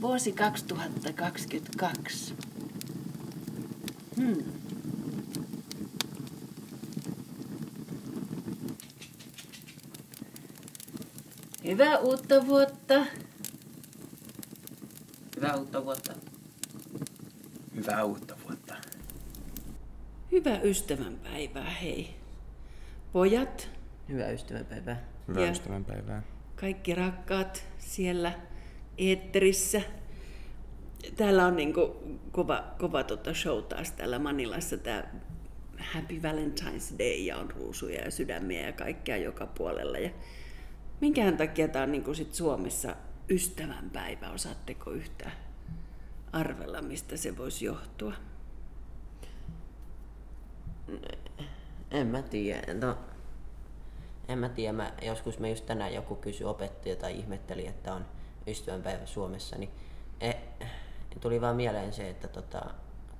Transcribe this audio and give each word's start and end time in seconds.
Vuosi 0.00 0.32
2022. 0.32 2.34
Hmm. 4.16 4.42
Hyvää 11.64 11.98
uutta 11.98 12.46
vuotta. 12.46 13.06
Hyvää 15.36 15.56
uutta 15.56 15.84
vuotta. 15.84 16.12
Hyvää 17.74 18.04
uutta 18.04 18.36
vuotta. 18.44 18.74
Hyvää 20.32 20.60
ystävänpäivää, 20.62 21.70
hei. 21.70 22.14
Pojat, 23.12 23.68
Hyvää 24.08 24.30
ystävänpäivää. 24.30 25.02
Hyvää 25.28 25.44
Ja- 25.44 25.50
ystävänpäivää. 25.52 26.22
kaikki 26.56 26.94
rakkaat 26.94 27.64
siellä 27.78 28.32
eetterissä. 29.00 29.82
Täällä 31.16 31.46
on 31.46 31.56
niinku 31.56 31.96
kova, 32.32 32.64
kova 32.78 33.04
tota 33.04 33.34
show 33.34 33.62
taas 33.62 33.92
täällä 33.92 34.18
Manilassa, 34.18 34.78
tämä 34.78 35.04
Happy 35.78 36.14
Valentine's 36.18 36.98
Day 36.98 37.16
ja 37.16 37.36
on 37.36 37.50
ruusuja 37.50 38.00
ja 38.04 38.10
sydämiä 38.10 38.66
ja 38.66 38.72
kaikkea 38.72 39.16
joka 39.16 39.46
puolella. 39.46 39.98
Ja 39.98 40.10
minkähän 41.00 41.36
takia 41.36 41.68
tämä 41.68 41.82
on 41.82 41.92
niinku 41.92 42.14
sit 42.14 42.34
Suomessa 42.34 42.96
ystävänpäivä, 43.30 44.30
osaatteko 44.30 44.90
yhtään 44.90 45.32
arvella, 46.32 46.82
mistä 46.82 47.16
se 47.16 47.36
voisi 47.36 47.64
johtua? 47.64 48.12
En 51.90 52.06
mä 52.06 52.22
tiedä. 52.22 52.74
No, 52.74 52.98
en 54.28 54.38
mä 54.38 54.48
tiedä. 54.48 54.72
Mä, 54.72 54.92
joskus 55.02 55.38
me 55.38 55.50
just 55.50 55.66
tänään 55.66 55.94
joku 55.94 56.16
kysyi 56.16 56.46
opettaja 56.46 56.96
tai 56.96 57.18
ihmetteli, 57.18 57.66
että 57.66 57.94
on 57.94 58.06
ystävänpäivä 58.46 59.06
Suomessa, 59.06 59.58
niin 59.58 59.70
e, 60.20 60.32
tuli 61.20 61.40
vaan 61.40 61.56
mieleen 61.56 61.92
se, 61.92 62.10
että 62.10 62.28
tota, 62.28 62.60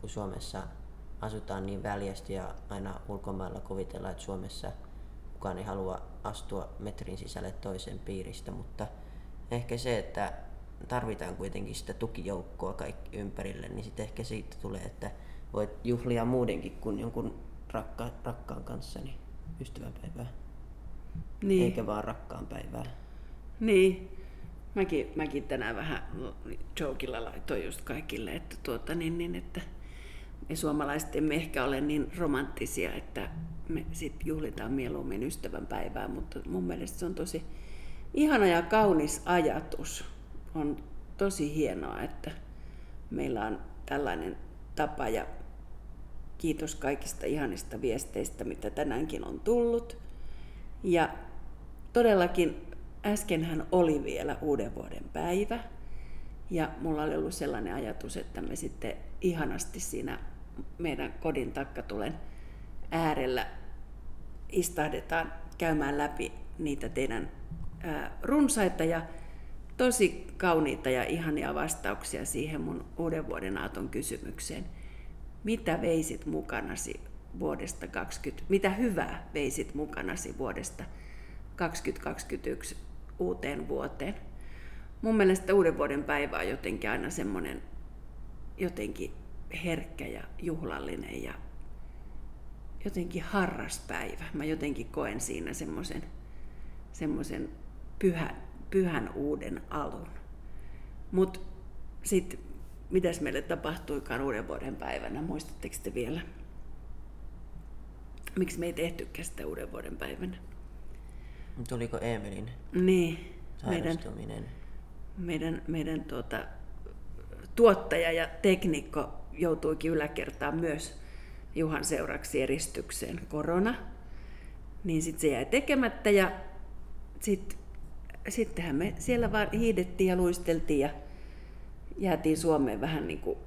kun 0.00 0.10
Suomessa 0.10 0.62
asutaan 1.20 1.66
niin 1.66 1.82
väljästi 1.82 2.32
ja 2.32 2.54
aina 2.70 3.00
ulkomailla 3.08 3.60
kuvitellaan, 3.60 4.12
että 4.12 4.24
Suomessa 4.24 4.72
kukaan 5.32 5.58
ei 5.58 5.64
halua 5.64 6.02
astua 6.24 6.68
metrin 6.78 7.18
sisälle 7.18 7.52
toisen 7.52 7.98
piiristä, 7.98 8.50
mutta 8.50 8.86
ehkä 9.50 9.76
se, 9.76 9.98
että 9.98 10.32
tarvitaan 10.88 11.36
kuitenkin 11.36 11.74
sitä 11.74 11.94
tukijoukkoa 11.94 12.72
kaikki 12.72 13.16
ympärille, 13.18 13.68
niin 13.68 13.84
sitten 13.84 14.04
ehkä 14.04 14.24
siitä 14.24 14.56
tulee, 14.62 14.82
että 14.82 15.10
voit 15.52 15.70
juhlia 15.84 16.24
muudenkin 16.24 16.72
kuin 16.80 16.98
jonkun 16.98 17.34
rakka, 17.70 18.10
rakkaan 18.24 18.64
kanssa, 18.64 19.00
niin 19.00 19.14
ystävänpäivää. 19.60 20.32
Niin. 21.42 21.64
Eikä 21.64 21.86
vaan 21.86 22.04
rakkaan 22.04 22.46
päivää. 22.46 22.84
Niin. 23.60 24.19
Mäkin, 24.74 25.12
mäkin 25.16 25.42
tänään 25.42 25.76
vähän 25.76 26.02
jokilla 26.80 27.24
laitoin 27.24 27.64
just 27.64 27.80
kaikille, 27.80 28.32
että, 28.32 28.56
tuota, 28.62 28.94
niin, 28.94 29.18
niin, 29.18 29.34
että 29.34 29.60
me 30.48 30.56
suomalaiset 30.56 31.16
emme 31.16 31.34
ehkä 31.34 31.64
ole 31.64 31.80
niin 31.80 32.12
romanttisia, 32.18 32.92
että 32.92 33.30
me 33.68 33.86
sit 33.92 34.14
juhlitaan 34.24 34.72
mieluummin 34.72 35.22
ystävänpäivää, 35.22 36.08
mutta 36.08 36.40
mun 36.48 36.64
mielestä 36.64 36.98
se 36.98 37.06
on 37.06 37.14
tosi 37.14 37.42
ihana 38.14 38.46
ja 38.46 38.62
kaunis 38.62 39.22
ajatus. 39.24 40.04
On 40.54 40.76
tosi 41.16 41.54
hienoa, 41.54 42.00
että 42.00 42.30
meillä 43.10 43.46
on 43.46 43.58
tällainen 43.86 44.36
tapa 44.76 45.08
ja 45.08 45.26
kiitos 46.38 46.74
kaikista 46.74 47.26
ihanista 47.26 47.80
viesteistä, 47.80 48.44
mitä 48.44 48.70
tänäänkin 48.70 49.24
on 49.24 49.40
tullut. 49.40 49.96
Ja 50.82 51.08
todellakin 51.92 52.69
äskenhän 53.06 53.66
oli 53.72 54.04
vielä 54.04 54.36
uuden 54.42 54.74
vuoden 54.74 55.04
päivä. 55.12 55.58
Ja 56.50 56.70
mulla 56.80 57.02
oli 57.02 57.16
ollut 57.16 57.34
sellainen 57.34 57.74
ajatus, 57.74 58.16
että 58.16 58.42
me 58.42 58.56
sitten 58.56 58.96
ihanasti 59.20 59.80
siinä 59.80 60.18
meidän 60.78 61.14
kodin 61.20 61.52
takkatulen 61.52 62.14
äärellä 62.90 63.46
istahdetaan 64.48 65.32
käymään 65.58 65.98
läpi 65.98 66.32
niitä 66.58 66.88
teidän 66.88 67.30
runsaita 68.22 68.84
ja 68.84 69.02
tosi 69.76 70.26
kauniita 70.36 70.90
ja 70.90 71.04
ihania 71.04 71.54
vastauksia 71.54 72.24
siihen 72.24 72.60
mun 72.60 72.84
uuden 72.96 73.28
vuoden 73.28 73.58
aaton 73.58 73.88
kysymykseen. 73.88 74.64
Mitä 75.44 75.80
veisit 75.80 76.26
mukanasi 76.26 77.00
vuodesta 77.38 77.86
20, 77.86 78.44
mitä 78.48 78.70
hyvää 78.70 79.28
veisit 79.34 79.74
mukanasi 79.74 80.38
vuodesta 80.38 80.84
2021 81.56 82.76
uuteen 83.20 83.68
vuoteen? 83.68 84.14
Mun 85.02 85.16
mielestä 85.16 85.54
uuden 85.54 85.78
vuoden 85.78 86.04
päivä 86.04 86.38
on 86.38 86.48
jotenkin 86.48 86.90
aina 86.90 87.10
semmoinen 87.10 87.62
jotenkin 88.58 89.10
herkkä 89.64 90.06
ja 90.06 90.22
juhlallinen 90.38 91.22
ja 91.22 91.34
jotenkin 92.84 93.22
harras 93.22 93.84
päivä. 93.88 94.24
Mä 94.34 94.44
jotenkin 94.44 94.86
koen 94.86 95.20
siinä 95.20 95.52
semmoisen 95.52 96.02
semmoisen 96.92 97.48
pyhän, 97.98 98.36
pyhän 98.70 99.10
uuden 99.14 99.62
alun. 99.70 100.08
Mutta 101.12 101.40
sitten, 102.02 102.38
mitäs 102.90 103.20
meille 103.20 103.42
tapahtuikaan 103.42 104.20
uuden 104.20 104.48
vuoden 104.48 104.76
päivänä, 104.76 105.22
muistatteko 105.22 105.76
te 105.82 105.94
vielä? 105.94 106.20
Miksi 108.38 108.58
me 108.58 108.66
ei 108.66 108.72
tehtykään 108.72 109.24
sitä 109.24 109.46
uuden 109.46 109.72
vuoden 109.72 109.96
päivänä? 109.96 110.36
Tuliko 111.68 111.98
Emelin 112.00 112.50
Niin, 112.72 113.34
meidän, 113.66 113.98
meidän, 115.18 115.62
meidän 115.68 116.04
tuota, 116.04 116.44
tuottaja 117.56 118.12
ja 118.12 118.28
teknikko 118.42 119.08
joutuikin 119.32 119.90
yläkertaan 119.90 120.60
myös 120.60 121.00
Juhan 121.54 121.84
seuraksi 121.84 122.42
eristykseen 122.42 123.20
korona. 123.28 123.74
Niin 124.84 125.02
sitten 125.02 125.20
se 125.20 125.28
jäi 125.28 125.44
tekemättä 125.44 126.10
ja 126.10 126.32
sit, 127.20 127.58
sittenhän 128.28 128.76
me 128.76 128.94
siellä 128.98 129.32
vaan 129.32 129.48
hiidettiin 129.52 130.08
ja 130.08 130.16
luisteltiin 130.16 130.80
ja 130.80 130.90
jäätiin 131.98 132.38
Suomeen 132.38 132.80
vähän 132.80 133.08
niin 133.08 133.20
kuin 133.20 133.38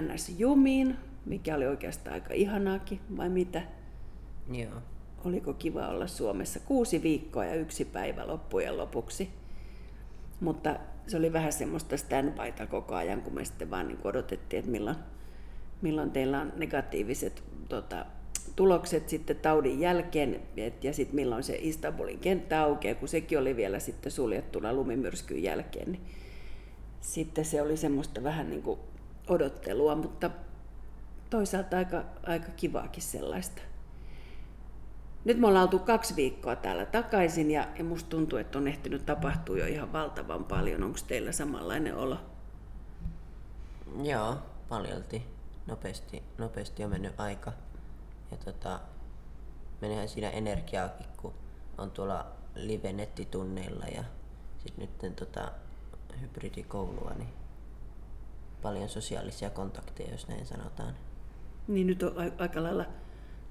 NS-jumiin, 0.00 0.96
mikä 1.26 1.56
oli 1.56 1.66
oikeastaan 1.66 2.14
aika 2.14 2.34
ihanaakin, 2.34 3.00
vai 3.16 3.28
mitä? 3.28 3.62
Joo. 4.52 4.82
Oliko 5.26 5.54
kiva 5.54 5.88
olla 5.88 6.06
Suomessa 6.06 6.60
kuusi 6.60 7.02
viikkoa 7.02 7.44
ja 7.44 7.54
yksi 7.54 7.84
päivä 7.84 8.26
loppujen 8.26 8.78
lopuksi. 8.78 9.30
Mutta 10.40 10.76
se 11.06 11.16
oli 11.16 11.32
vähän 11.32 11.52
semmoista 11.52 11.96
standbyta 11.96 12.66
koko 12.66 12.94
ajan, 12.94 13.22
kun 13.22 13.34
me 13.34 13.44
sitten 13.44 13.70
vaan 13.70 13.88
niin 13.88 13.98
odotettiin, 14.04 14.58
että 14.58 14.70
milloin, 14.70 14.96
milloin 15.82 16.10
teillä 16.10 16.40
on 16.40 16.52
negatiiviset 16.56 17.42
tota, 17.68 18.06
tulokset 18.56 19.08
sitten 19.08 19.36
taudin 19.36 19.80
jälkeen 19.80 20.42
et, 20.56 20.84
ja 20.84 20.92
sitten 20.92 21.16
milloin 21.16 21.42
se 21.42 21.58
Istanbulin 21.60 22.18
kenttä 22.18 22.62
aukeaa, 22.62 22.94
kun 22.94 23.08
sekin 23.08 23.38
oli 23.38 23.56
vielä 23.56 23.78
sitten 23.78 24.12
suljettuna 24.12 24.72
lumimyrskyn 24.72 25.42
jälkeen. 25.42 25.92
Niin 25.92 26.02
sitten 27.00 27.44
se 27.44 27.62
oli 27.62 27.76
semmoista 27.76 28.22
vähän 28.22 28.50
niin 28.50 28.62
kuin 28.62 28.80
odottelua, 29.28 29.94
mutta 29.94 30.30
toisaalta 31.30 31.76
aika, 31.76 32.04
aika 32.22 32.48
kivaakin 32.56 33.02
sellaista. 33.02 33.62
Nyt 35.26 35.38
me 35.38 35.46
ollaan 35.46 35.62
oltu 35.62 35.78
kaksi 35.78 36.16
viikkoa 36.16 36.56
täällä 36.56 36.84
takaisin 36.84 37.50
ja, 37.50 37.68
ja 37.78 37.84
musta 37.84 38.10
tuntuu, 38.10 38.38
että 38.38 38.58
on 38.58 38.68
ehtinyt 38.68 39.06
tapahtua 39.06 39.58
jo 39.58 39.66
ihan 39.66 39.92
valtavan 39.92 40.44
paljon. 40.44 40.82
Onko 40.82 40.98
teillä 41.06 41.32
samanlainen 41.32 41.96
olo? 41.96 42.18
Joo, 44.02 44.36
paljolti. 44.68 45.22
Nopeasti, 45.66 46.22
nopeasti 46.38 46.84
on 46.84 46.90
mennyt 46.90 47.20
aika. 47.20 47.52
Ja 48.30 48.36
tota, 48.36 48.80
menehän 49.80 50.08
siinä 50.08 50.30
energiaakin, 50.30 51.06
kun 51.16 51.34
on 51.78 51.90
tuolla 51.90 52.26
live-nettitunneilla 52.54 53.86
ja 53.86 54.04
sitten 54.58 54.88
nyt 55.02 55.16
tota, 55.16 55.50
hybridikoulua, 56.20 57.12
niin 57.18 57.30
paljon 58.62 58.88
sosiaalisia 58.88 59.50
kontakteja, 59.50 60.10
jos 60.10 60.28
näin 60.28 60.46
sanotaan. 60.46 60.94
Niin 61.68 61.86
nyt 61.86 62.02
on 62.02 62.14
aika 62.38 62.62
lailla 62.62 62.86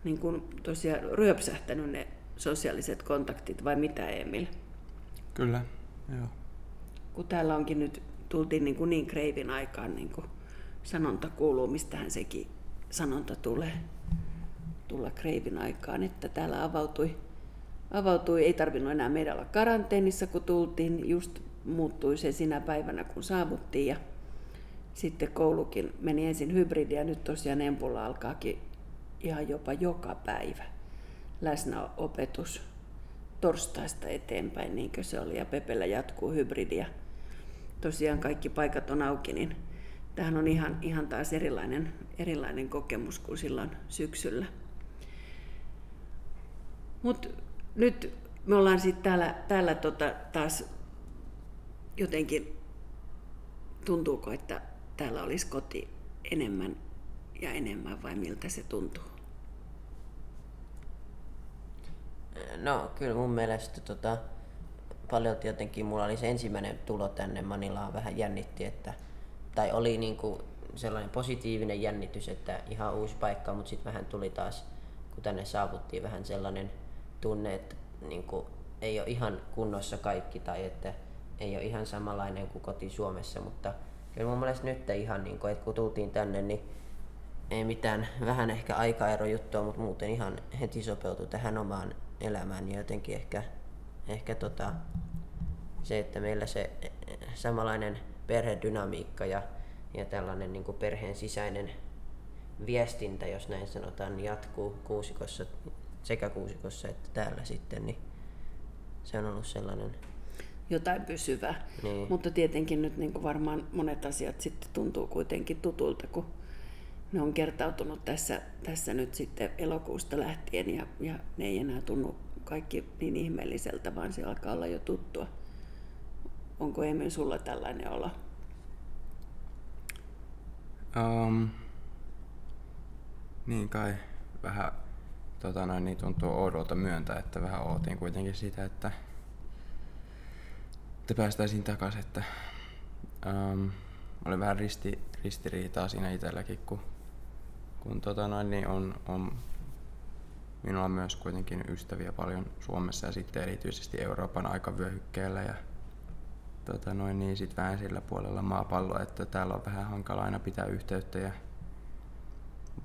niin 0.06 0.19
kuin 0.19 0.44
tosiaan 0.63 1.04
ryöpsähtänyt 1.12 1.92
ne 1.92 2.07
sosiaaliset 2.38 3.04
kontaktit 3.04 3.63
vai 3.63 3.75
mitä 3.75 4.10
Emil? 4.10 4.46
Kyllä, 5.34 5.62
joo. 6.18 6.28
Kun 7.13 7.28
täällä 7.28 7.56
onkin 7.56 7.80
nyt, 7.80 8.02
tultiin 8.30 8.63
niin, 8.63 8.75
kuin 8.75 8.90
niin 8.90 9.06
kreivin 9.06 9.50
aikaan, 9.50 9.96
niin 9.96 10.10
kuin 10.10 10.28
sanonta 10.84 11.30
kuuluu, 11.30 11.68
mistähän 11.68 12.12
sekin 12.12 12.48
sanonta 12.90 13.36
tulee 13.36 13.74
tulla 14.88 15.12
kreivin 15.12 15.57
aikaan, 15.57 16.04
että 16.04 16.30
täällä 16.30 16.63
avautui, 16.63 17.18
avautui, 17.92 18.46
ei 18.46 18.54
tarvinnut 18.54 18.92
enää 18.92 19.10
meidän 19.10 19.36
olla 19.36 19.46
karanteenissa, 19.46 20.28
kun 20.28 20.44
tultiin, 20.44 21.10
just 21.10 21.40
muuttui 21.66 22.18
se 22.18 22.31
sinä 22.31 22.62
päivänä, 22.62 23.04
kun 23.04 23.24
saavuttiin 23.24 23.88
ja 23.88 23.96
sitten 24.94 25.31
koulukin 25.31 25.94
meni 26.01 26.25
ensin 26.25 26.54
hybridiä, 26.54 27.04
nyt 27.04 27.24
tosiaan 27.24 27.62
Empulla 27.62 28.06
alkaakin 28.06 28.60
ihan 29.19 29.50
jopa 29.50 29.73
joka 29.73 30.15
päivä 30.15 30.63
läsnäopetus 31.41 32.62
torstaista 33.41 34.07
eteenpäin, 34.07 34.75
niin 34.75 34.91
kuin 34.91 35.03
se 35.03 35.19
oli, 35.19 35.38
ja 35.38 35.45
Pepellä 35.45 35.85
jatkuu 35.85 36.31
hybridiä. 36.31 36.88
tosiaan 37.81 38.19
kaikki 38.19 38.50
paikat 38.50 38.89
on 38.89 39.01
auki, 39.01 39.33
niin 39.33 39.56
tämähän 40.15 40.38
on 40.38 40.47
ihan, 40.47 40.77
ihan 40.81 41.07
taas 41.07 41.33
erilainen, 41.33 41.94
erilainen 42.17 42.69
kokemus 42.69 43.19
kuin 43.19 43.38
silloin 43.38 43.71
syksyllä. 43.89 44.45
Mutta 47.03 47.27
nyt 47.75 48.13
me 48.45 48.56
ollaan 48.56 48.79
sitten 48.79 49.03
täällä, 49.03 49.35
täällä 49.47 49.75
tota 49.75 50.13
taas 50.31 50.69
jotenkin, 51.97 52.57
tuntuuko, 53.85 54.31
että 54.31 54.62
täällä 54.97 55.23
olisi 55.23 55.47
koti 55.47 55.88
enemmän 56.31 56.85
ja 57.42 57.52
enemmän 57.52 58.04
vai 58.04 58.16
miltä 58.16 58.50
se 58.50 58.64
tuntuu? 58.64 59.04
No 62.58 62.92
kyllä 62.96 63.16
mun 63.16 63.30
mielestä 63.30 63.82
tota, 63.82 64.18
paljon 65.10 65.36
jotenkin 65.44 65.86
mulla 65.86 66.06
oli 66.06 66.18
se 66.18 66.30
ensimmäinen 66.30 66.80
tulo 66.86 67.08
tänne 67.08 67.42
Manilaan 67.42 67.94
vähän 67.94 68.18
jännitti, 68.18 68.66
että, 68.66 68.94
tai 69.56 69.72
oli 69.72 69.98
niinku 69.98 70.42
sellainen 70.76 71.10
positiivinen 71.10 71.82
jännitys, 71.82 72.30
että 72.30 72.60
ihan 72.70 72.94
uusi 72.94 73.16
paikka, 73.16 73.54
mutta 73.54 73.70
sitten 73.70 73.94
vähän 73.94 74.06
tuli 74.06 74.30
taas, 74.30 74.66
kun 75.12 75.24
tänne 75.24 75.46
saavuttiin 75.46 76.04
vähän 76.04 76.26
sellainen 76.26 76.72
tunne, 77.22 77.56
että 77.56 77.76
niinku, 78.02 78.48
ei 78.82 79.00
ole 79.00 79.10
ihan 79.10 79.42
kunnossa 79.56 79.98
kaikki 79.98 80.40
tai 80.40 80.66
että 80.66 80.94
ei 81.40 81.56
ole 81.56 81.64
ihan 81.64 81.86
samanlainen 81.86 82.48
kuin 82.48 82.62
koti 82.62 82.90
Suomessa, 82.90 83.42
mutta 83.42 83.74
kyllä 84.14 84.30
mun 84.30 84.40
mielestä 84.40 84.66
nyt 84.66 84.90
ihan, 84.90 85.24
niin 85.24 85.40
kuin, 85.40 85.54
että 85.54 85.66
kun 85.66 85.74
tultiin 85.74 86.12
tänne, 86.12 86.42
niin 86.42 86.62
ei 87.51 87.63
mitään, 87.63 88.07
vähän 88.25 88.50
ehkä 88.50 88.75
aikaerojuttua, 88.75 89.63
mutta 89.63 89.81
muuten 89.81 90.09
ihan 90.09 90.38
heti 90.59 90.83
sopeutui 90.83 91.27
tähän 91.27 91.57
omaan 91.57 91.95
elämään, 92.21 92.65
niin 92.65 92.77
jotenkin 92.77 93.15
ehkä, 93.15 93.44
ehkä 94.07 94.36
tota, 94.36 94.74
se, 95.83 96.00
että 96.00 96.19
meillä 96.19 96.45
se 96.45 96.69
samanlainen 97.36 98.00
perhedynamiikka 98.27 99.25
ja, 99.25 99.44
ja 99.94 100.06
tällainen 100.06 100.53
niin 100.53 100.63
kuin 100.63 100.77
perheen 100.77 101.15
sisäinen 101.15 101.71
viestintä, 102.65 103.27
jos 103.27 103.50
näin 103.50 103.68
sanotaan, 103.68 104.18
niin 104.18 104.25
jatkuu 104.25 104.75
kuusikossa, 104.83 105.45
sekä 106.03 106.30
kuusikossa 106.30 106.88
että 106.88 107.09
täällä 107.13 107.45
sitten, 107.45 107.86
niin 107.86 107.98
se 109.03 109.19
on 109.19 109.25
ollut 109.25 109.45
sellainen 109.45 109.95
jotain 110.69 111.01
pysyvää. 111.01 111.68
Niin. 111.83 112.07
Mutta 112.09 112.31
tietenkin 112.31 112.81
nyt 112.81 112.98
niin 112.98 113.13
kuin 113.13 113.24
varmaan 113.24 113.68
monet 113.74 114.06
asiat 114.06 114.41
sitten 114.41 114.69
tuntuu 114.74 115.07
kuitenkin 115.07 115.62
tutulta, 115.62 116.07
kun 116.07 116.25
ne 117.15 117.21
on 117.21 117.33
kertautunut 117.33 118.06
tässä, 118.06 118.41
tässä 118.63 118.94
nyt 118.94 119.13
sitten 119.15 119.51
elokuusta 119.57 120.19
lähtien 120.19 120.75
ja, 120.75 120.88
ja 121.00 121.19
ne 121.38 121.45
ei 121.45 121.59
enää 121.59 121.81
tunnu 121.81 122.15
kaikki 122.44 122.89
niin 123.00 123.15
ihmeelliseltä, 123.15 123.95
vaan 123.95 124.13
se 124.13 124.23
alkaa 124.23 124.53
olla 124.53 124.67
jo 124.67 124.79
tuttua. 124.79 125.27
Onko 126.59 126.83
Emil 126.83 127.09
sulla 127.09 127.38
tällainen 127.38 127.91
olo? 127.91 128.12
Um, 130.95 131.50
niin 133.47 133.69
kai 133.69 133.95
vähän 134.44 134.71
tota 135.39 135.65
noin, 135.65 135.85
niin 135.85 135.97
tuntuu 135.97 136.29
oudolta 136.29 136.75
myöntää, 136.75 137.19
että 137.19 137.41
vähän 137.41 137.67
ootin 137.67 137.97
kuitenkin 137.97 138.35
sitä, 138.35 138.65
että, 138.65 138.91
että 141.00 141.15
päästäisiin 141.15 141.63
takaisin. 141.63 142.00
Että, 142.00 142.23
um, 143.25 143.71
oli 144.25 144.39
vähän 144.39 144.59
risti, 144.59 145.00
ristiriitaa 145.23 145.88
siinä 145.88 146.12
itselläkin, 146.12 146.59
kun, 146.65 146.79
kun 147.86 148.02
tota 148.02 148.28
noin, 148.28 148.50
niin 148.50 148.68
on, 148.68 148.96
on 149.08 149.32
minulla 150.64 150.86
on 150.86 150.92
myös 150.92 151.16
kuitenkin 151.16 151.64
ystäviä 151.70 152.12
paljon 152.12 152.46
Suomessa 152.60 153.08
ja 153.08 153.14
sitten 153.14 153.44
erityisesti 153.44 154.02
Euroopan 154.02 154.46
aikavyöhykkeellä 154.46 155.42
ja 155.42 155.54
tota 156.66 156.94
noin, 156.94 157.20
niin 157.20 157.38
sit 157.38 157.58
vähän 157.58 157.80
sillä 157.80 158.02
puolella 158.02 158.42
maapalloa, 158.42 159.00
että 159.00 159.26
täällä 159.26 159.54
on 159.54 159.66
vähän 159.66 159.86
hankala 159.86 160.24
aina 160.24 160.40
pitää 160.40 160.66
yhteyttä 160.66 161.20
ja 161.20 161.32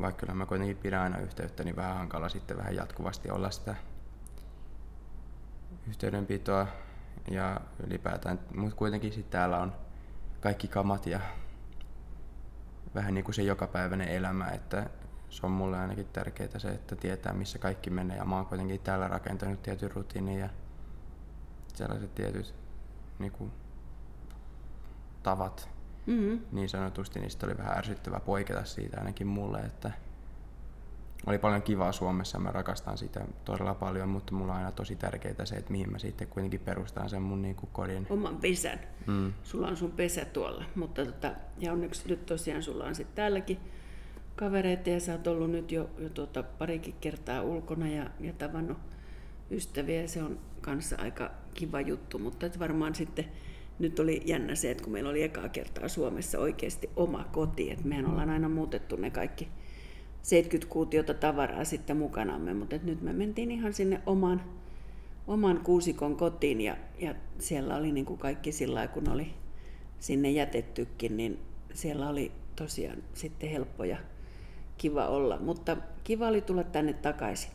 vaikka 0.01 0.21
kyllä 0.21 0.35
mä 0.35 0.47
kuitenkin 0.47 0.77
pidän 0.77 1.03
aina 1.03 1.19
yhteyttä, 1.19 1.65
niin 1.65 1.77
vähän 1.77 1.97
hankala 1.97 2.29
sitten 2.29 2.57
vähän 2.57 2.77
jatkuvasti 2.77 3.31
olla 3.31 3.51
sitä 3.51 3.75
yhteydenpitoa 5.89 6.67
ja 7.31 7.61
ylipäätään, 7.87 8.41
mutta 8.57 8.77
kuitenkin 8.77 9.13
sitten 9.13 9.33
täällä 9.33 9.59
on 9.59 9.73
kaikki 10.41 10.69
kamat 10.69 11.07
ja 11.07 11.21
vähän 12.95 13.15
niin 13.15 13.25
kuin 13.25 13.35
se 13.35 13.43
jokapäiväinen 13.43 14.09
elämä, 14.09 14.49
että 14.49 14.91
se 15.31 15.47
on 15.47 15.53
mulle 15.53 15.79
ainakin 15.79 16.07
tärkeää 16.07 16.59
se, 16.59 16.69
että 16.69 16.97
tietää 16.97 17.33
missä 17.33 17.59
kaikki 17.59 17.91
menee 17.91 18.17
ja 18.17 18.25
mä 18.25 18.37
oon 18.37 18.47
kuitenkin 18.47 18.81
täällä 18.81 19.09
rakentanut 19.09 19.63
tietyn 19.63 19.91
rutiinin 19.91 20.39
ja 20.39 20.49
sellaiset 21.75 22.15
tietyt 22.15 22.55
niin 23.19 23.33
kuin, 23.33 23.53
tavat 25.23 25.69
mm-hmm. 26.07 26.41
niin 26.53 26.69
sanotusti, 26.69 27.21
niin 27.21 27.31
oli 27.45 27.59
vähän 27.59 27.79
ärsyttävää 27.79 28.21
poiketa 28.21 28.65
siitä 28.65 28.99
ainakin 28.99 29.27
mulle, 29.27 29.59
että 29.59 29.91
oli 31.27 31.39
paljon 31.39 31.63
kivaa 31.63 31.93
Suomessa 31.93 32.39
mä 32.39 32.53
rakastan 32.53 32.99
sitä 32.99 33.25
todella 33.45 33.75
paljon, 33.75 34.09
mutta 34.09 34.35
mulla 34.35 34.53
on 34.53 34.59
aina 34.59 34.73
tosi 34.73 34.97
tärkeää 34.97 35.45
se, 35.45 35.55
että 35.55 35.73
mihin 35.73 35.93
mä 35.93 35.99
sitten 35.99 36.29
kuitenkin 36.29 36.61
perustan 36.61 37.11
sen 37.11 37.23
mun 37.23 37.43
niin 37.43 37.55
kuin 37.55 37.71
kodin. 37.73 38.07
Oman 38.11 38.37
pesän. 38.37 38.81
Mm. 39.07 39.33
Sulla 39.43 39.69
on 39.69 39.77
sun 39.77 39.93
pesä 39.93 40.25
tuolla, 40.25 40.65
mutta 40.75 41.07
tota, 41.07 41.33
ja 41.59 41.73
onneksi 41.73 42.09
nyt 42.09 42.27
tosiaan 42.27 42.63
sulla 42.63 42.85
on 42.85 42.95
sitten 42.95 43.17
täälläkin 43.17 43.59
kavereita 44.37 44.91
ja 44.91 45.01
sä 45.01 45.13
oot 45.13 45.27
ollut 45.27 45.51
nyt 45.51 45.73
jo, 45.73 45.91
jo 45.99 46.09
tuota 46.09 46.43
parikin 46.43 46.95
kertaa 47.01 47.43
ulkona 47.43 47.89
ja, 47.89 48.11
ja 48.21 48.33
tavannut 48.33 48.79
ystäviä. 49.51 50.07
Se 50.07 50.23
on 50.23 50.39
kanssa 50.61 50.97
aika 50.99 51.31
kiva 51.55 51.81
juttu, 51.81 52.19
mutta 52.19 52.47
et 52.47 52.59
varmaan 52.59 52.95
sitten 52.95 53.25
nyt 53.79 53.99
oli 53.99 54.23
jännä 54.25 54.55
se, 54.55 54.71
että 54.71 54.85
kun 54.85 54.93
meillä 54.93 55.11
oli 55.11 55.23
ekaa 55.23 55.49
kertaa 55.49 55.89
Suomessa 55.89 56.39
oikeasti 56.39 56.91
oma 56.97 57.25
koti, 57.33 57.71
että 57.71 57.89
mehän 57.89 58.07
ollaan 58.07 58.31
aina 58.31 58.49
muutettu 58.49 58.97
ne 58.97 59.11
kaikki 59.11 59.49
70 60.23 60.73
kuutiota 60.73 61.15
tavaraa 61.15 61.65
sitten 61.65 61.97
mukanamme, 61.97 62.55
mutta 62.55 62.77
nyt 62.83 63.03
me 63.03 63.13
mentiin 63.13 63.51
ihan 63.51 63.73
sinne 63.73 64.01
oman, 64.07 64.43
oman 65.27 65.61
kuusikon 65.65 66.17
kotiin 66.17 66.61
ja, 66.61 66.77
ja 66.99 67.15
siellä 67.39 67.77
oli 67.77 67.93
niin 67.93 68.07
kuin 68.07 68.19
kaikki 68.19 68.53
sillä 68.53 68.89
kun 68.89 69.09
oli 69.09 69.35
sinne 69.99 70.31
jätettykin, 70.31 71.17
niin 71.17 71.39
siellä 71.75 72.09
oli 72.09 72.33
tosiaan 72.57 73.03
sitten 73.15 73.51
helppo 73.51 73.85
ja 73.85 73.97
kiva 74.79 75.07
olla, 75.07 75.39
mutta 75.39 75.77
kiva 76.05 76.29
oli 76.29 76.41
tulla 76.41 76.65
tänne 76.65 76.93
takaisin. 76.93 77.51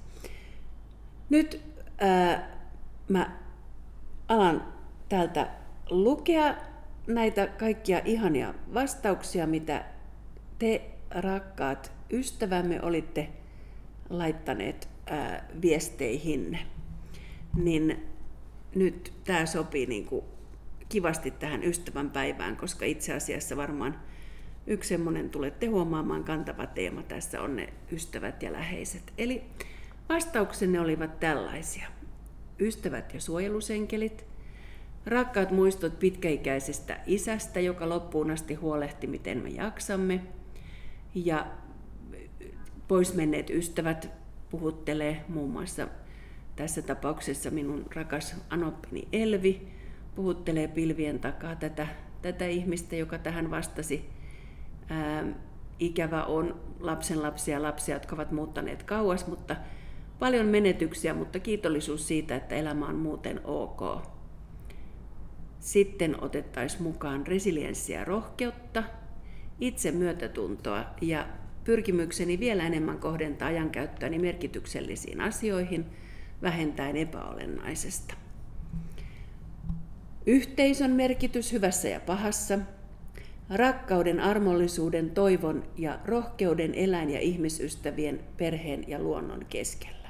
Nyt 1.30 1.62
ää, 1.98 2.58
mä 3.10 3.40
alan 4.28 4.74
täältä 5.10 5.50
lukea 5.90 6.56
näitä 7.08 7.48
kaikkia 7.48 8.02
ihania 8.06 8.54
vastauksia, 8.74 9.48
mitä 9.48 9.86
te 10.60 10.82
rakkaat 11.12 11.95
ystävämme 12.12 12.82
olitte 12.82 13.30
laittaneet 14.10 14.90
ää, 15.06 15.50
viesteihinne. 15.62 16.60
Niin 17.56 18.06
nyt 18.76 19.14
tämä 19.24 19.46
sopii 19.46 19.86
niin 19.86 20.06
kuin 20.06 20.26
kivasti 20.90 21.32
tähän 21.32 21.64
ystävän 21.64 22.10
päivään, 22.10 22.58
koska 22.58 22.86
itse 22.86 23.14
asiassa 23.14 23.58
varmaan 23.58 24.00
yksi 24.68 24.90
semmoinen 24.90 25.30
tulette 25.30 25.66
huomaamaan 25.66 26.24
kantava 26.24 26.66
teema 26.66 27.04
tässä 27.04 27.42
on 27.42 27.56
ne 27.56 27.74
ystävät 27.92 28.44
ja 28.44 28.54
läheiset. 28.54 29.14
Eli 29.18 29.44
vastauksenne 30.10 30.80
olivat 30.80 31.20
tällaisia. 31.20 31.88
Ystävät 32.60 33.14
ja 33.14 33.22
suojelusenkelit, 33.22 34.26
rakkaat 35.06 35.52
muistot 35.52 36.00
pitkäikäisestä 36.00 37.00
isästä, 37.06 37.60
joka 37.60 37.90
loppuun 37.90 38.32
asti 38.32 38.54
huolehti, 38.54 39.08
miten 39.08 39.38
me 39.38 39.50
jaksamme, 39.50 40.22
ja 41.16 41.48
poismenneet 42.88 43.50
ystävät 43.50 44.10
puhuttelee 44.50 45.26
muun 45.28 45.52
muassa 45.52 45.88
tässä 46.56 46.82
tapauksessa 46.82 47.52
minun 47.52 47.86
rakas 47.96 48.36
anoppini 48.50 49.08
Elvi, 49.14 49.68
puhuttelee 50.16 50.68
pilvien 50.68 51.20
takaa 51.20 51.56
tätä, 51.56 51.88
tätä 52.22 52.46
ihmistä, 52.46 52.96
joka 52.96 53.18
tähän 53.18 53.52
vastasi 53.52 54.10
ää, 54.90 55.26
ikävä 55.80 56.24
on 56.24 56.60
lapsen 56.80 57.22
lapsia 57.22 57.62
lapsia, 57.62 57.96
jotka 57.96 58.16
ovat 58.16 58.32
muuttaneet 58.32 58.84
kauas, 58.84 59.28
mutta 59.28 59.56
paljon 60.20 60.46
menetyksiä, 60.46 61.14
mutta 61.14 61.40
kiitollisuus 61.40 62.08
siitä, 62.08 62.36
että 62.36 62.56
elämä 62.56 62.88
on 62.88 62.96
muuten 62.96 63.42
ok. 63.44 63.82
Sitten 65.60 66.24
otettaisiin 66.24 66.84
mukaan 66.84 67.28
resilienssiä 67.28 68.06
rohkeutta, 68.06 68.84
itsemyötätuntoa 69.60 70.86
ja 71.02 71.28
pyrkimykseni 71.66 72.40
vielä 72.40 72.64
enemmän 72.64 72.98
kohdentaa 72.98 73.48
ajankäyttöäni 73.48 74.20
merkityksellisiin 74.20 75.22
asioihin, 75.22 75.86
vähentäen 76.42 76.98
epäolennaisesta. 76.98 78.14
Yhteisön 80.26 80.92
merkitys 80.92 81.52
hyvässä 81.52 81.88
ja 81.90 82.00
pahassa– 82.00 82.60
rakkauden, 83.50 84.20
armollisuuden, 84.20 85.12
toivon 85.12 85.64
ja 85.78 86.00
rohkeuden 86.06 86.76
eläin- 86.76 87.10
ja 87.10 87.20
ihmisystävien, 87.20 88.20
perheen 88.38 88.84
ja 88.88 89.00
luonnon 89.00 89.46
keskellä. 89.50 90.05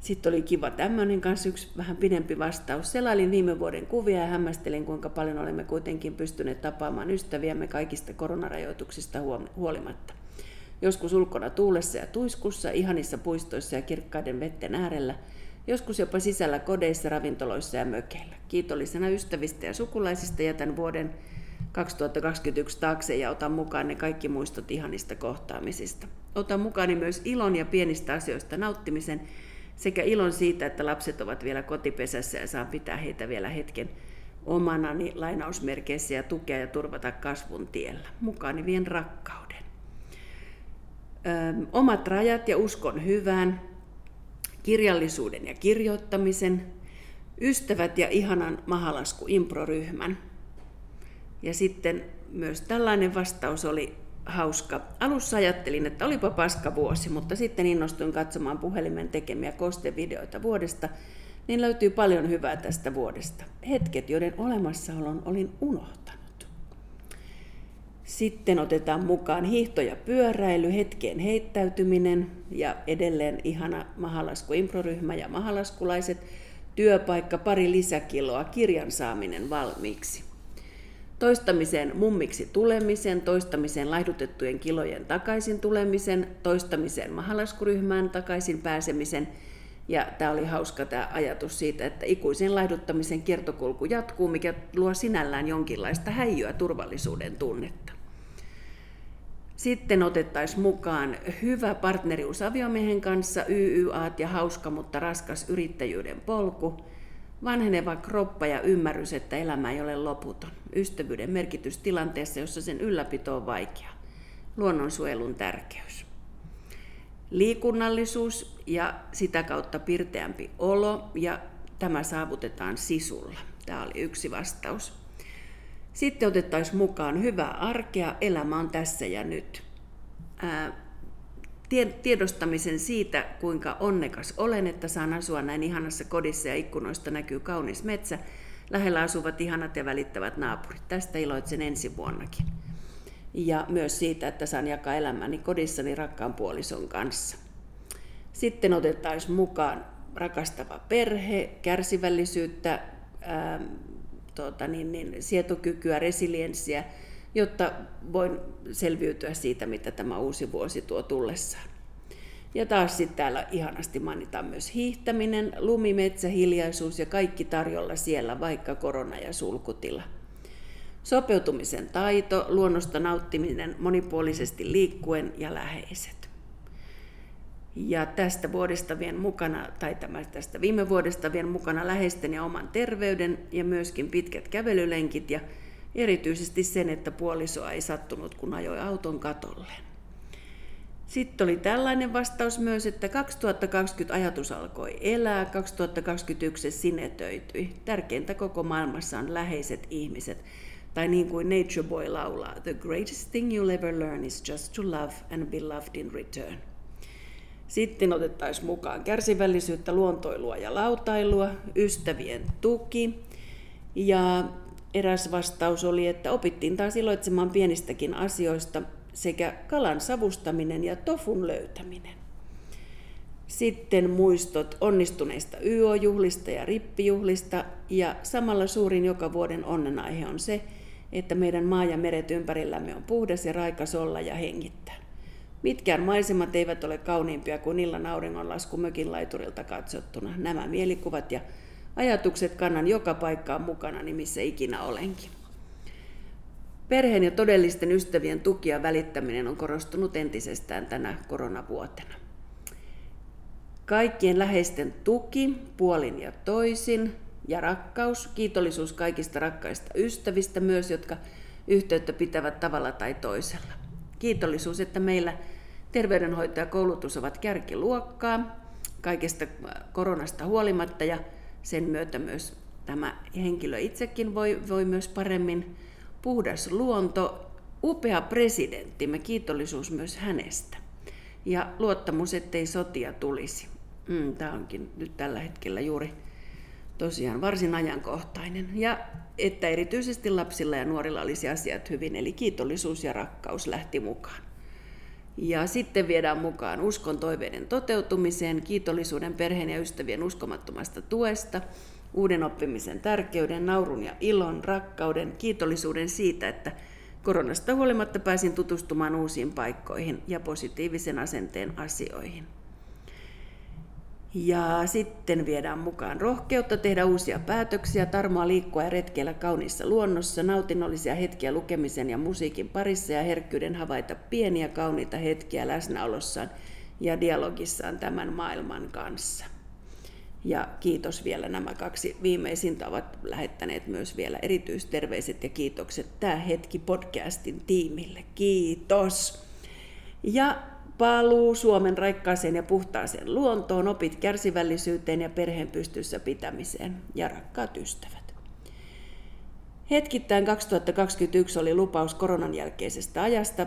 Sitten 0.00 0.32
oli 0.32 0.42
kiva 0.42 0.70
tämmöinen 0.70 1.20
kanssa 1.20 1.48
yksi 1.48 1.68
vähän 1.76 1.96
pidempi 1.96 2.38
vastaus. 2.38 2.92
Selailin 2.92 3.30
viime 3.30 3.58
vuoden 3.58 3.86
kuvia 3.86 4.20
ja 4.20 4.26
hämmästelin, 4.26 4.84
kuinka 4.84 5.08
paljon 5.08 5.38
olemme 5.38 5.64
kuitenkin 5.64 6.14
pystyneet 6.14 6.60
tapaamaan 6.60 7.10
ystäviämme 7.10 7.66
kaikista 7.66 8.12
koronarajoituksista 8.12 9.18
huolimatta. 9.56 10.14
Joskus 10.82 11.12
ulkona 11.12 11.50
tuulessa 11.50 11.98
ja 11.98 12.06
tuiskussa, 12.06 12.70
ihanissa 12.70 13.18
puistoissa 13.18 13.76
ja 13.76 13.82
kirkkaiden 13.82 14.40
vetten 14.40 14.74
äärellä, 14.74 15.14
joskus 15.66 15.98
jopa 15.98 16.20
sisällä 16.20 16.58
kodeissa, 16.58 17.08
ravintoloissa 17.08 17.76
ja 17.76 17.84
mökeillä. 17.84 18.36
Kiitollisena 18.48 19.08
ystävistä 19.08 19.66
ja 19.66 19.74
sukulaisista 19.74 20.42
jätän 20.42 20.76
vuoden 20.76 21.10
2021 21.72 22.80
taakse 22.80 23.16
ja 23.16 23.30
otan 23.30 23.52
mukaan 23.52 23.88
ne 23.88 23.94
kaikki 23.94 24.28
muistot 24.28 24.70
ihanista 24.70 25.14
kohtaamisista. 25.14 26.06
Otan 26.34 26.60
mukaani 26.60 26.94
myös 26.94 27.22
ilon 27.24 27.56
ja 27.56 27.64
pienistä 27.64 28.12
asioista 28.12 28.56
nauttimisen 28.56 29.20
sekä 29.76 30.02
ilon 30.02 30.32
siitä, 30.32 30.66
että 30.66 30.86
lapset 30.86 31.20
ovat 31.20 31.44
vielä 31.44 31.62
kotipesässä 31.62 32.38
ja 32.38 32.46
saan 32.46 32.66
pitää 32.66 32.96
heitä 32.96 33.28
vielä 33.28 33.48
hetken 33.48 33.88
omanani 34.46 35.12
lainausmerkeissä 35.14 36.14
ja 36.14 36.22
tukea 36.22 36.58
ja 36.58 36.66
turvata 36.66 37.12
kasvun 37.12 37.66
tiellä. 37.66 38.08
Mukaani 38.20 38.66
vien 38.66 38.86
rakkauden. 38.86 39.64
Ö, 41.26 41.66
omat 41.72 42.08
rajat 42.08 42.48
ja 42.48 42.56
uskon 42.56 43.04
hyvään, 43.04 43.60
kirjallisuuden 44.62 45.46
ja 45.46 45.54
kirjoittamisen, 45.54 46.66
ystävät 47.40 47.98
ja 47.98 48.08
ihanan 48.08 48.62
mahalasku 48.66 49.24
improryhmän. 49.28 50.18
Ja 51.42 51.54
sitten 51.54 52.04
myös 52.30 52.60
tällainen 52.60 53.14
vastaus 53.14 53.64
oli 53.64 54.05
hauska. 54.26 54.80
Alussa 55.00 55.36
ajattelin, 55.36 55.86
että 55.86 56.06
olipa 56.06 56.30
paska 56.30 56.74
vuosi, 56.74 57.08
mutta 57.08 57.36
sitten 57.36 57.66
innostuin 57.66 58.12
katsomaan 58.12 58.58
puhelimen 58.58 59.08
tekemiä 59.08 59.52
kostevideoita 59.52 60.42
vuodesta, 60.42 60.88
niin 61.48 61.60
löytyy 61.60 61.90
paljon 61.90 62.28
hyvää 62.28 62.56
tästä 62.56 62.94
vuodesta. 62.94 63.44
Hetket, 63.68 64.10
joiden 64.10 64.34
olemassaolon 64.38 65.22
olin 65.24 65.50
unohtanut. 65.60 66.46
Sitten 68.04 68.58
otetaan 68.58 69.04
mukaan 69.04 69.44
hiihto 69.44 69.80
ja 69.80 69.96
pyöräily, 69.96 70.74
hetkeen 70.74 71.18
heittäytyminen 71.18 72.30
ja 72.50 72.76
edelleen 72.86 73.38
ihana 73.44 73.86
mahalasku 73.96 74.52
improryhmä 74.52 75.14
ja 75.14 75.28
mahalaskulaiset, 75.28 76.18
työpaikka, 76.76 77.38
pari 77.38 77.70
lisäkiloa, 77.70 78.44
kirjan 78.44 78.90
saaminen 78.90 79.50
valmiiksi 79.50 80.25
toistamiseen 81.18 81.96
mummiksi 81.96 82.48
tulemisen, 82.52 83.20
toistamiseen 83.20 83.90
laihdutettujen 83.90 84.58
kilojen 84.58 85.04
takaisin 85.04 85.60
tulemisen, 85.60 86.28
toistamiseen 86.42 87.12
mahalaskuryhmään 87.12 88.10
takaisin 88.10 88.62
pääsemisen. 88.62 89.28
Ja 89.88 90.06
tämä 90.18 90.30
oli 90.30 90.44
hauska 90.44 90.84
tämä 90.84 91.08
ajatus 91.12 91.58
siitä, 91.58 91.86
että 91.86 92.06
ikuisen 92.06 92.54
laihduttamisen 92.54 93.22
kiertokulku 93.22 93.84
jatkuu, 93.84 94.28
mikä 94.28 94.54
luo 94.76 94.94
sinällään 94.94 95.48
jonkinlaista 95.48 96.10
häijyä 96.10 96.52
turvallisuuden 96.52 97.36
tunnetta. 97.36 97.92
Sitten 99.56 100.02
otettaisiin 100.02 100.60
mukaan 100.60 101.16
hyvä 101.42 101.74
partnerius 101.74 102.42
aviomiehen 102.42 103.00
kanssa, 103.00 103.44
YYAt 103.48 104.20
ja 104.20 104.28
hauska, 104.28 104.70
mutta 104.70 105.00
raskas 105.00 105.50
yrittäjyyden 105.50 106.20
polku– 106.20 106.74
Vanheneva 107.44 107.96
kroppa 107.96 108.46
ja 108.46 108.60
ymmärrys, 108.60 109.12
että 109.12 109.36
elämä 109.36 109.70
ei 109.70 109.80
ole 109.80 109.96
loputon. 109.96 110.50
Ystävyyden 110.76 111.30
merkitys 111.30 111.78
tilanteessa, 111.78 112.40
jossa 112.40 112.62
sen 112.62 112.80
ylläpito 112.80 113.36
on 113.36 113.46
vaikea. 113.46 113.88
Luonnonsuojelun 114.56 115.34
tärkeys. 115.34 116.06
Liikunnallisuus 117.30 118.56
ja 118.66 118.94
sitä 119.12 119.42
kautta 119.42 119.78
pirteämpi 119.78 120.50
olo 120.58 121.10
ja 121.14 121.38
tämä 121.78 122.02
saavutetaan 122.02 122.76
sisulla. 122.76 123.38
Tämä 123.66 123.82
oli 123.82 124.00
yksi 124.00 124.30
vastaus. 124.30 124.92
Sitten 125.92 126.28
otettaisiin 126.28 126.76
mukaan 126.76 127.22
hyvää 127.22 127.50
arkea, 127.50 128.14
elämä 128.20 128.58
on 128.58 128.70
tässä 128.70 129.06
ja 129.06 129.24
nyt 129.24 129.62
tiedostamisen 132.02 132.78
siitä, 132.78 133.24
kuinka 133.40 133.76
onnekas 133.80 134.34
olen, 134.36 134.66
että 134.66 134.88
saan 134.88 135.12
asua 135.12 135.42
näin 135.42 135.62
ihanassa 135.62 136.04
kodissa 136.04 136.48
ja 136.48 136.54
ikkunoista 136.54 137.10
näkyy 137.10 137.40
kaunis 137.40 137.84
metsä. 137.84 138.18
Lähellä 138.70 139.00
asuvat 139.00 139.40
ihanat 139.40 139.76
ja 139.76 139.84
välittävät 139.84 140.36
naapurit. 140.36 140.88
Tästä 140.88 141.18
iloitsen 141.18 141.62
ensi 141.62 141.96
vuonnakin. 141.96 142.46
Ja 143.34 143.66
myös 143.68 143.98
siitä, 143.98 144.28
että 144.28 144.46
saan 144.46 144.66
jakaa 144.66 144.94
elämäni 144.94 145.38
kodissani 145.38 145.94
rakkaan 145.94 146.34
puolison 146.34 146.88
kanssa. 146.88 147.36
Sitten 148.32 148.72
otettaisiin 148.72 149.32
mukaan 149.32 149.84
rakastava 150.14 150.80
perhe, 150.88 151.50
kärsivällisyyttä, 151.62 152.82
ää, 153.20 153.60
tuota, 154.34 154.68
niin, 154.68 154.92
niin, 154.92 155.22
sietokykyä, 155.22 155.98
resilienssiä, 155.98 156.84
jotta 157.36 157.72
voin 158.12 158.38
selviytyä 158.72 159.34
siitä, 159.34 159.66
mitä 159.66 159.90
tämä 159.90 160.18
uusi 160.18 160.52
vuosi 160.52 160.82
tuo 160.82 161.02
tullessaan. 161.02 161.68
Ja 162.54 162.66
taas 162.66 162.96
sitten 162.96 163.16
täällä 163.16 163.46
ihanasti 163.50 164.00
mainitaan 164.00 164.44
myös 164.44 164.74
hiihtäminen, 164.74 165.52
lumimetsä, 165.58 166.28
hiljaisuus 166.28 166.98
ja 166.98 167.06
kaikki 167.06 167.44
tarjolla 167.44 167.96
siellä, 167.96 168.40
vaikka 168.40 168.74
korona 168.74 169.18
ja 169.18 169.32
sulkutila. 169.32 170.02
Sopeutumisen 171.02 171.88
taito, 171.88 172.46
luonnosta 172.48 173.00
nauttiminen 173.00 173.76
monipuolisesti 173.78 174.72
liikkuen 174.72 175.32
ja 175.38 175.54
läheiset. 175.54 176.30
Ja 177.76 178.06
tästä 178.06 178.52
vuodesta 178.52 178.98
vien 178.98 179.20
mukana, 179.20 179.68
tai 179.78 179.96
tästä 180.32 180.60
viime 180.60 180.88
vuodesta 180.88 181.32
vien 181.32 181.48
mukana 181.48 181.86
läheisten 181.86 182.34
ja 182.34 182.44
oman 182.44 182.68
terveyden 182.68 183.38
ja 183.52 183.64
myöskin 183.64 184.10
pitkät 184.10 184.48
kävelylenkit 184.48 185.30
ja 185.30 185.40
Erityisesti 185.96 186.64
sen, 186.64 186.88
että 186.88 187.10
puolisoa 187.10 187.72
ei 187.72 187.80
sattunut, 187.80 188.34
kun 188.34 188.54
ajoi 188.54 188.80
auton 188.80 189.20
katolle. 189.20 189.72
Sitten 191.06 191.44
oli 191.44 191.56
tällainen 191.56 192.12
vastaus 192.12 192.58
myös, 192.58 192.86
että 192.86 193.08
2020 193.08 194.14
ajatus 194.14 194.52
alkoi 194.52 194.96
elää, 195.00 195.44
2021 195.44 196.62
se 196.62 196.76
sinetöityi. 196.76 197.72
Tärkeintä 197.84 198.34
koko 198.34 198.62
maailmassa 198.62 199.18
on 199.18 199.34
läheiset 199.34 199.86
ihmiset. 199.90 200.44
Tai 200.94 201.08
niin 201.08 201.28
kuin 201.28 201.48
Nature 201.48 201.88
Boy 201.88 202.08
laulaa, 202.08 202.54
The 202.62 202.74
greatest 202.74 203.30
thing 203.30 203.52
you'll 203.52 203.70
ever 203.70 203.98
learn 203.98 204.24
is 204.24 204.48
just 204.48 204.72
to 204.72 204.82
love 204.82 205.12
and 205.30 205.46
be 205.46 205.60
loved 205.60 205.94
in 205.94 206.12
return. 206.12 206.58
Sitten 207.68 208.12
otettaisiin 208.12 208.66
mukaan 208.66 209.04
kärsivällisyyttä, 209.04 209.92
luontoilua 209.92 210.56
ja 210.56 210.74
lautailua, 210.74 211.50
ystävien 211.76 212.42
tuki 212.60 213.22
ja 213.94 214.44
eräs 214.96 215.30
vastaus 215.30 215.84
oli, 215.84 216.06
että 216.06 216.32
opittiin 216.32 216.76
taas 216.76 216.96
iloitsemaan 216.96 217.50
pienistäkin 217.50 218.14
asioista 218.14 218.82
sekä 219.12 219.54
kalan 219.68 220.00
savustaminen 220.00 220.84
ja 220.84 220.96
tofun 220.96 221.46
löytäminen. 221.46 222.14
Sitten 223.46 224.10
muistot 224.10 224.76
onnistuneista 224.80 225.56
YO-juhlista 225.64 226.50
ja 226.50 226.64
rippijuhlista 226.64 227.64
ja 227.90 228.16
samalla 228.22 228.66
suurin 228.66 229.04
joka 229.04 229.32
vuoden 229.32 229.64
onnenaihe 229.64 230.26
on 230.26 230.38
se, 230.38 230.60
että 231.12 231.34
meidän 231.34 231.64
maa 231.64 231.84
ja 231.84 231.96
meret 231.96 232.30
ympärillämme 232.30 232.96
on 232.96 233.02
puhdas 233.02 233.46
ja 233.46 233.52
raikas 233.52 233.94
olla 233.94 234.20
ja 234.20 234.34
hengittää. 234.34 234.96
Mitkään 235.62 236.00
maisemat 236.00 236.56
eivät 236.56 236.84
ole 236.84 236.98
kauniimpia 236.98 237.58
kuin 237.58 237.80
illan 237.80 238.06
auringonlasku 238.06 238.76
mökin 238.76 239.12
laiturilta 239.12 239.64
katsottuna. 239.64 240.34
Nämä 240.36 240.66
mielikuvat 240.66 241.32
ja 241.32 241.40
Ajatukset 241.96 242.54
kannan 242.54 242.88
joka 242.88 243.14
paikkaan 243.14 243.62
mukana, 243.62 244.02
niin 244.02 244.16
missä 244.16 244.40
ikinä 244.40 244.82
olenkin. 244.82 245.30
Perheen 246.88 247.24
ja 247.24 247.30
todellisten 247.30 247.92
ystävien 247.92 248.40
tuki 248.40 248.68
ja 248.68 248.82
välittäminen 248.82 249.48
on 249.48 249.56
korostunut 249.56 250.16
entisestään 250.16 250.86
tänä 250.86 251.18
koronavuotena. 251.28 252.14
Kaikkien 253.86 254.38
läheisten 254.38 254.94
tuki, 255.04 255.58
puolin 255.76 256.20
ja 256.20 256.32
toisin, 256.32 257.16
ja 257.48 257.60
rakkaus, 257.60 258.26
kiitollisuus 258.26 258.92
kaikista 258.92 259.38
rakkaista 259.38 259.90
ystävistä 259.94 260.60
myös, 260.60 260.90
jotka 260.90 261.16
yhteyttä 261.68 262.12
pitävät 262.12 262.60
tavalla 262.60 262.92
tai 262.92 263.14
toisella. 263.14 263.72
Kiitollisuus, 264.18 264.80
että 264.80 265.00
meillä 265.00 265.36
terveydenhoito 265.92 266.60
ja 266.60 266.66
koulutus 266.66 267.16
ovat 267.16 267.38
kärkiluokkaa 267.38 268.56
kaikesta 269.00 269.46
koronasta 269.92 270.46
huolimatta 270.46 271.04
ja 271.04 271.18
sen 271.66 271.84
myötä 271.84 272.18
myös 272.18 272.56
tämä 272.86 273.22
henkilö 273.36 273.78
itsekin 273.78 274.34
voi, 274.34 274.60
voi 274.68 274.84
myös 274.84 275.08
paremmin. 275.08 275.76
Puhdas 276.22 276.70
luonto, 276.70 277.50
upea 277.82 278.22
me 279.06 279.18
kiitollisuus 279.18 279.90
myös 279.90 280.16
hänestä. 280.16 280.76
Ja 281.44 281.72
luottamus, 281.78 282.34
ettei 282.34 282.66
sotia 282.66 283.12
tulisi. 283.12 283.66
Mm, 284.08 284.36
tämä 284.36 284.52
onkin 284.52 284.90
nyt 284.96 285.16
tällä 285.16 285.40
hetkellä 285.40 285.80
juuri 285.80 286.12
tosiaan 286.98 287.40
varsin 287.40 287.74
ajankohtainen. 287.74 288.68
Ja 288.74 288.98
että 289.38 289.68
erityisesti 289.68 290.30
lapsilla 290.30 290.76
ja 290.76 290.84
nuorilla 290.84 291.22
olisi 291.22 291.48
asiat 291.48 291.90
hyvin, 291.90 292.16
eli 292.16 292.32
kiitollisuus 292.32 293.04
ja 293.04 293.12
rakkaus 293.12 293.66
lähti 293.66 294.00
mukaan. 294.00 294.45
Ja 295.36 295.66
sitten 295.66 296.08
viedään 296.08 296.38
mukaan 296.38 296.80
uskon 296.80 297.18
toiveiden 297.18 297.66
toteutumiseen, 297.66 298.62
kiitollisuuden 298.62 299.34
perheen 299.34 299.70
ja 299.70 299.78
ystävien 299.78 300.22
uskomattomasta 300.22 301.02
tuesta, 301.02 301.60
uuden 302.14 302.42
oppimisen 302.42 303.00
tärkeyden, 303.00 303.66
naurun 303.66 304.02
ja 304.02 304.12
ilon, 304.20 304.64
rakkauden, 304.64 305.32
kiitollisuuden 305.38 306.08
siitä, 306.08 306.48
että 306.48 306.72
koronasta 307.22 307.74
huolimatta 307.74 308.18
pääsin 308.18 308.52
tutustumaan 308.52 309.14
uusiin 309.14 309.52
paikkoihin 309.52 310.22
ja 310.28 310.40
positiivisen 310.40 311.18
asenteen 311.18 311.72
asioihin. 311.76 312.46
Ja 314.34 314.82
sitten 314.86 315.46
viedään 315.46 315.78
mukaan 315.78 316.20
rohkeutta 316.20 316.76
tehdä 316.76 317.04
uusia 317.04 317.38
päätöksiä, 317.38 318.06
tarmoa 318.06 318.48
liikkua 318.48 318.82
ja 318.82 318.90
retkeillä 318.90 319.34
kauniissa 319.34 319.86
luonnossa, 319.86 320.42
nautinnollisia 320.42 321.14
hetkiä 321.14 321.52
lukemisen 321.52 322.10
ja 322.10 322.18
musiikin 322.18 322.68
parissa 322.68 323.12
ja 323.12 323.22
herkkyyden 323.22 323.74
havaita 323.74 324.14
pieniä 324.14 324.68
kauniita 324.68 325.16
hetkiä 325.16 325.68
läsnäolossaan 325.68 326.50
ja 327.00 327.20
dialogissaan 327.20 327.98
tämän 327.98 328.32
maailman 328.32 328.88
kanssa. 328.92 329.44
Ja 330.44 330.68
kiitos 330.80 331.24
vielä 331.24 331.48
nämä 331.48 331.74
kaksi 331.74 332.16
viimeisintä 332.22 332.88
ovat 332.88 333.18
lähettäneet 333.22 333.86
myös 333.86 334.16
vielä 334.16 334.38
erityisterveiset 334.42 335.42
ja 335.42 335.48
kiitokset 335.48 336.20
tämä 336.20 336.36
hetki 336.36 336.78
podcastin 336.78 337.60
tiimille. 337.60 338.24
Kiitos! 338.34 339.46
Ja 340.22 340.62
paluu 340.98 341.54
Suomen 341.54 341.98
raikkaaseen 341.98 342.56
ja 342.56 342.62
puhtaaseen 342.62 343.34
luontoon, 343.34 343.88
opit 343.88 344.16
kärsivällisyyteen 344.16 345.20
ja 345.20 345.30
perheen 345.30 345.68
pystyssä 345.68 346.20
pitämiseen 346.20 346.96
ja 347.14 347.28
rakkaat 347.28 347.76
ystävät. 347.76 348.34
Hetkittäin 349.90 350.44
2021 350.44 351.58
oli 351.58 351.74
lupaus 351.74 352.14
koronan 352.14 352.54
jälkeisestä 352.54 353.22
ajasta, 353.22 353.66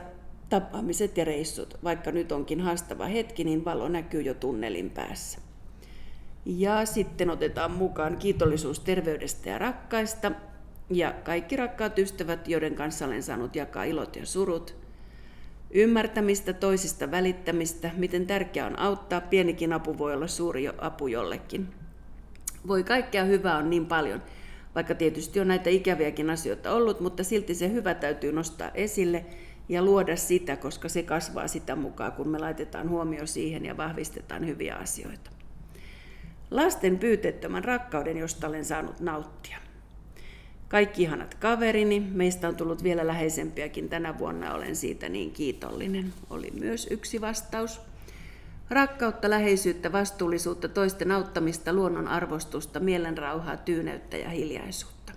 tapaamiset 0.50 1.18
ja 1.18 1.26
reissut. 1.26 1.78
Vaikka 1.84 2.12
nyt 2.12 2.32
onkin 2.32 2.62
haastava 2.62 3.06
hetki, 3.06 3.44
niin 3.44 3.66
valo 3.66 3.88
näkyy 3.88 4.22
jo 4.22 4.34
tunnelin 4.34 4.90
päässä. 4.90 5.40
Ja 6.46 6.86
sitten 6.86 7.30
otetaan 7.30 7.72
mukaan 7.72 8.18
kiitollisuus 8.18 8.80
terveydestä 8.80 9.50
ja 9.50 9.58
rakkaista 9.58 10.32
ja 10.90 11.14
kaikki 11.24 11.56
rakkaat 11.56 12.00
ystävät, 12.00 12.48
joiden 12.48 12.76
kanssa 12.76 13.06
olen 13.06 13.24
saanut 13.24 13.56
jakaa 13.56 13.84
ilot 13.84 14.16
ja 14.16 14.26
surut. 14.26 14.76
Ymmärtämistä, 15.72 16.54
toisista 16.54 17.12
välittämistä, 17.12 17.92
miten 17.98 18.28
tärkeää 18.28 18.68
on 18.68 18.80
auttaa, 18.80 19.22
pienikin 19.22 19.74
apu 19.74 19.98
voi 19.98 20.14
olla 20.14 20.28
suuri 20.28 20.68
apu 20.78 21.08
jollekin. 21.08 21.68
Voi 22.68 22.84
kaikkea 22.84 23.24
hyvää 23.24 23.58
on 23.58 23.70
niin 23.70 23.86
paljon, 23.86 24.22
vaikka 24.76 24.96
tietysti 24.96 25.40
on 25.40 25.48
näitä 25.48 25.70
ikäviäkin 25.70 26.30
asioita 26.30 26.72
ollut, 26.72 27.00
mutta 27.00 27.24
silti 27.24 27.56
se 27.56 27.72
hyvä 27.72 27.94
täytyy 27.94 28.32
nostaa 28.32 28.72
esille 28.74 29.26
ja 29.70 29.82
luoda 29.82 30.16
sitä, 30.16 30.56
koska 30.56 30.90
se 30.90 31.04
kasvaa 31.04 31.48
sitä 31.48 31.76
mukaan, 31.76 32.12
kun 32.12 32.28
me 32.28 32.40
laitetaan 32.40 32.90
huomio 32.90 33.26
siihen 33.26 33.66
ja 33.66 33.78
vahvistetaan 33.78 34.48
hyviä 34.48 34.76
asioita. 34.76 35.32
Lasten 36.52 37.00
pyyteettömän 37.00 37.64
rakkauden, 37.64 38.18
josta 38.18 38.48
olen 38.48 38.66
saanut 38.66 39.00
nauttia. 39.00 39.58
Kaikki 40.70 41.04
ihanat 41.04 41.36
kaverini, 41.36 42.00
meistä 42.00 42.48
on 42.48 42.56
tullut 42.56 42.84
vielä 42.84 43.08
läheisempiäkin 43.08 43.90
tänä 43.90 44.20
vuonna, 44.20 44.54
olen 44.54 44.76
siitä 44.76 45.10
niin 45.10 45.32
kiitollinen. 45.32 46.14
Oli 46.30 46.52
myös 46.60 46.88
yksi 46.92 47.22
vastaus. 47.22 47.82
Rakkautta, 48.70 49.30
läheisyyttä, 49.30 49.92
vastuullisuutta, 49.92 50.68
toisten 50.70 51.12
auttamista, 51.12 51.74
luonnon 51.74 52.08
arvostusta, 52.08 52.80
mielenrauhaa, 52.80 53.58
tyyneyttä 53.58 54.18
ja 54.18 54.30
hiljaisuutta. 54.30 55.14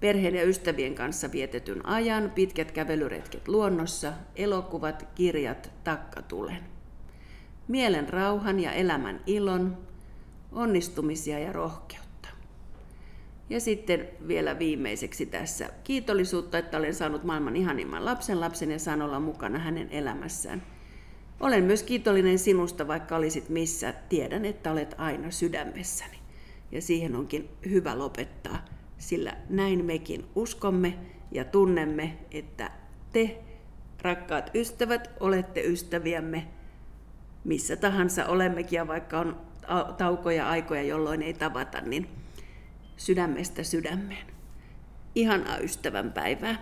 Perheen 0.00 0.34
ja 0.34 0.42
ystävien 0.42 0.94
kanssa 0.94 1.32
vietetyn 1.32 1.86
ajan, 1.86 2.30
pitkät 2.34 2.72
kävelyretket 2.72 3.48
luonnossa, 3.48 4.12
elokuvat, 4.36 5.06
kirjat, 5.14 5.70
takkatulen. 5.84 6.62
Mielen 7.68 8.08
rauhan 8.08 8.60
ja 8.60 8.72
elämän 8.72 9.20
ilon, 9.26 9.78
onnistumisia 10.52 11.38
ja 11.38 11.52
rohkeutta. 11.52 12.03
Ja 13.50 13.60
sitten 13.60 14.08
vielä 14.28 14.58
viimeiseksi 14.58 15.26
tässä 15.26 15.68
kiitollisuutta, 15.84 16.58
että 16.58 16.78
olen 16.78 16.94
saanut 16.94 17.24
maailman 17.24 17.56
ihanimman 17.56 18.04
lapsen 18.04 18.40
lapsen 18.40 18.70
ja 18.70 18.78
saan 18.78 19.02
olla 19.02 19.20
mukana 19.20 19.58
hänen 19.58 19.88
elämässään. 19.90 20.62
Olen 21.40 21.64
myös 21.64 21.82
kiitollinen 21.82 22.38
sinusta, 22.38 22.88
vaikka 22.88 23.16
olisit 23.16 23.48
missä. 23.48 23.94
Tiedän, 24.08 24.44
että 24.44 24.72
olet 24.72 24.94
aina 24.98 25.30
sydämessäni. 25.30 26.18
Ja 26.72 26.82
siihen 26.82 27.16
onkin 27.16 27.48
hyvä 27.70 27.98
lopettaa, 27.98 28.64
sillä 28.98 29.36
näin 29.48 29.84
mekin 29.84 30.24
uskomme 30.34 30.98
ja 31.32 31.44
tunnemme, 31.44 32.18
että 32.30 32.70
te, 33.12 33.38
rakkaat 34.02 34.50
ystävät, 34.54 35.10
olette 35.20 35.60
ystäviämme 35.60 36.48
missä 37.44 37.76
tahansa 37.76 38.26
olemmekin 38.26 38.76
ja 38.76 38.86
vaikka 38.86 39.20
on 39.20 39.40
taukoja 39.98 40.48
aikoja, 40.48 40.82
jolloin 40.82 41.22
ei 41.22 41.34
tavata, 41.34 41.80
niin 41.80 42.08
sydämestä 42.96 43.62
sydämeen. 43.62 44.26
Ihanaa 45.14 45.58
ystävänpäivää. 45.58 46.56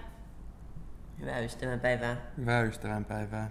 Hyvää 1.21 1.41
ystävänpäivää. 1.41 2.17
Hyvää 2.37 2.63
ystävänpäivää. 2.63 3.51